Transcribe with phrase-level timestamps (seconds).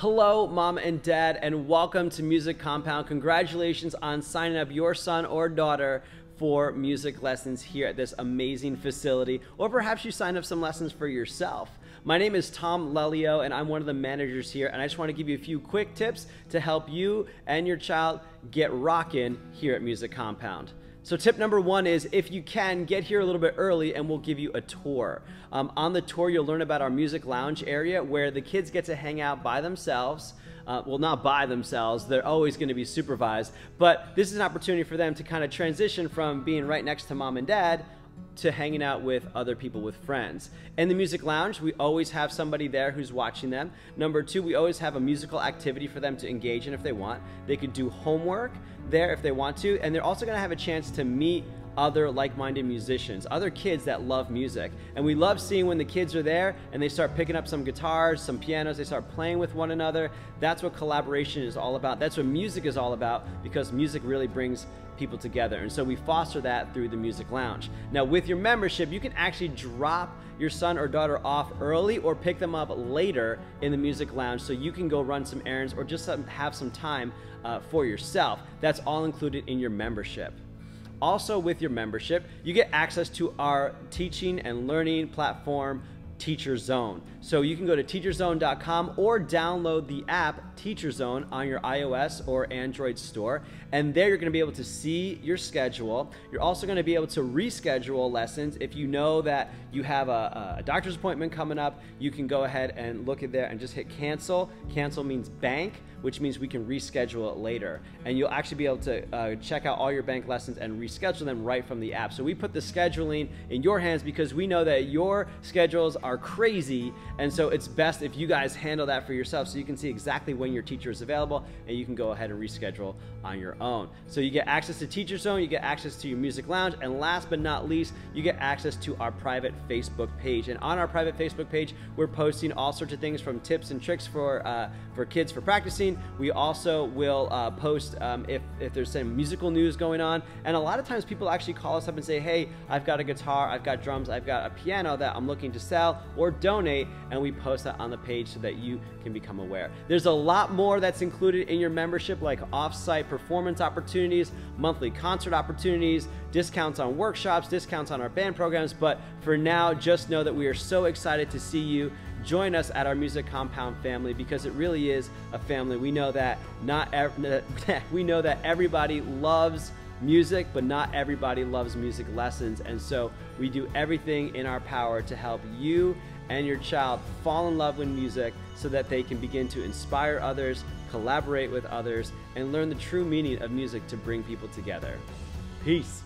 [0.00, 3.06] Hello, mom and dad, and welcome to Music Compound.
[3.06, 6.02] Congratulations on signing up your son or daughter
[6.38, 10.90] for music lessons here at this amazing facility, or perhaps you signed up some lessons
[10.90, 11.68] for yourself.
[12.02, 14.96] My name is Tom Lelio, and I'm one of the managers here, and I just
[14.96, 18.20] want to give you a few quick tips to help you and your child
[18.50, 20.72] get rocking here at Music Compound.
[21.10, 24.08] So tip number one is if you can, get here a little bit early and
[24.08, 25.22] we'll give you a tour.
[25.50, 28.84] Um, on the tour, you'll learn about our music lounge area where the kids get
[28.84, 30.34] to hang out by themselves.
[30.68, 34.42] Uh, well, not by themselves, they're always going to be supervised, but this is an
[34.42, 37.84] opportunity for them to kind of transition from being right next to mom and dad
[38.36, 40.50] to hanging out with other people with friends.
[40.78, 43.72] In the music lounge, we always have somebody there who's watching them.
[43.96, 46.92] Number two, we always have a musical activity for them to engage in if they
[46.92, 47.22] want.
[47.46, 48.52] They could do homework
[48.88, 51.44] there if they want to, and they're also gonna have a chance to meet
[51.76, 54.72] other like-minded musicians, other kids that love music.
[54.96, 57.64] And we love seeing when the kids are there and they start picking up some
[57.64, 60.10] guitars, some pianos, they start playing with one another.
[60.40, 61.98] That's what collaboration is all about.
[61.98, 64.66] That's what music is all about because music really brings
[65.00, 65.56] people together.
[65.58, 67.70] And so we foster that through the Music Lounge.
[67.90, 72.14] Now, with your membership, you can actually drop your son or daughter off early or
[72.14, 75.74] pick them up later in the Music Lounge so you can go run some errands
[75.74, 77.12] or just have some time
[77.44, 78.40] uh, for yourself.
[78.60, 80.34] That's all included in your membership.
[81.02, 85.82] Also, with your membership, you get access to our teaching and learning platform
[86.20, 87.02] Teacher Zone.
[87.20, 92.26] So you can go to teacherzone.com or download the app Teacher Zone on your iOS
[92.28, 93.42] or Android store.
[93.72, 96.12] And there you're going to be able to see your schedule.
[96.30, 98.58] You're also going to be able to reschedule lessons.
[98.60, 102.44] If you know that you have a, a doctor's appointment coming up, you can go
[102.44, 104.50] ahead and look at there and just hit cancel.
[104.68, 107.80] Cancel means bank which means we can reschedule it later.
[108.04, 111.24] And you'll actually be able to uh, check out all your bank lessons and reschedule
[111.24, 112.12] them right from the app.
[112.12, 116.18] So we put the scheduling in your hands because we know that your schedules are
[116.18, 119.76] crazy and so it's best if you guys handle that for yourself so you can
[119.76, 123.38] see exactly when your teacher is available and you can go ahead and reschedule on
[123.38, 123.88] your own.
[124.06, 126.98] So you get access to Teacher Zone, you get access to your music lounge, and
[126.98, 130.48] last but not least, you get access to our private Facebook page.
[130.48, 133.80] And on our private Facebook page, we're posting all sorts of things from tips and
[133.82, 135.98] tricks for uh, for kids for practicing.
[136.18, 140.22] We also will uh, post um, if, if there's some musical news going on.
[140.44, 143.00] And a lot of times people actually call us up and say, hey, I've got
[143.00, 146.30] a guitar, I've got drums, I've got a piano that I'm looking to sell or
[146.30, 149.70] donate and we post that on the page so that you can become aware.
[149.88, 155.32] There's a lot more that's included in your membership, like off-site performance opportunities, monthly concert
[155.32, 158.72] opportunities, discounts on workshops, discounts on our band programs.
[158.72, 161.92] But for now, just know that we are so excited to see you
[162.24, 165.76] join us at our music compound family because it really is a family.
[165.76, 166.92] We know that not
[167.92, 172.60] we know that everybody loves music, but not everybody loves music lessons.
[172.60, 175.96] And so we do everything in our power to help you
[176.28, 180.20] and your child fall in love with music so that they can begin to inspire
[180.20, 184.96] others, collaborate with others, and learn the true meaning of music to bring people together.
[185.64, 186.02] Peace.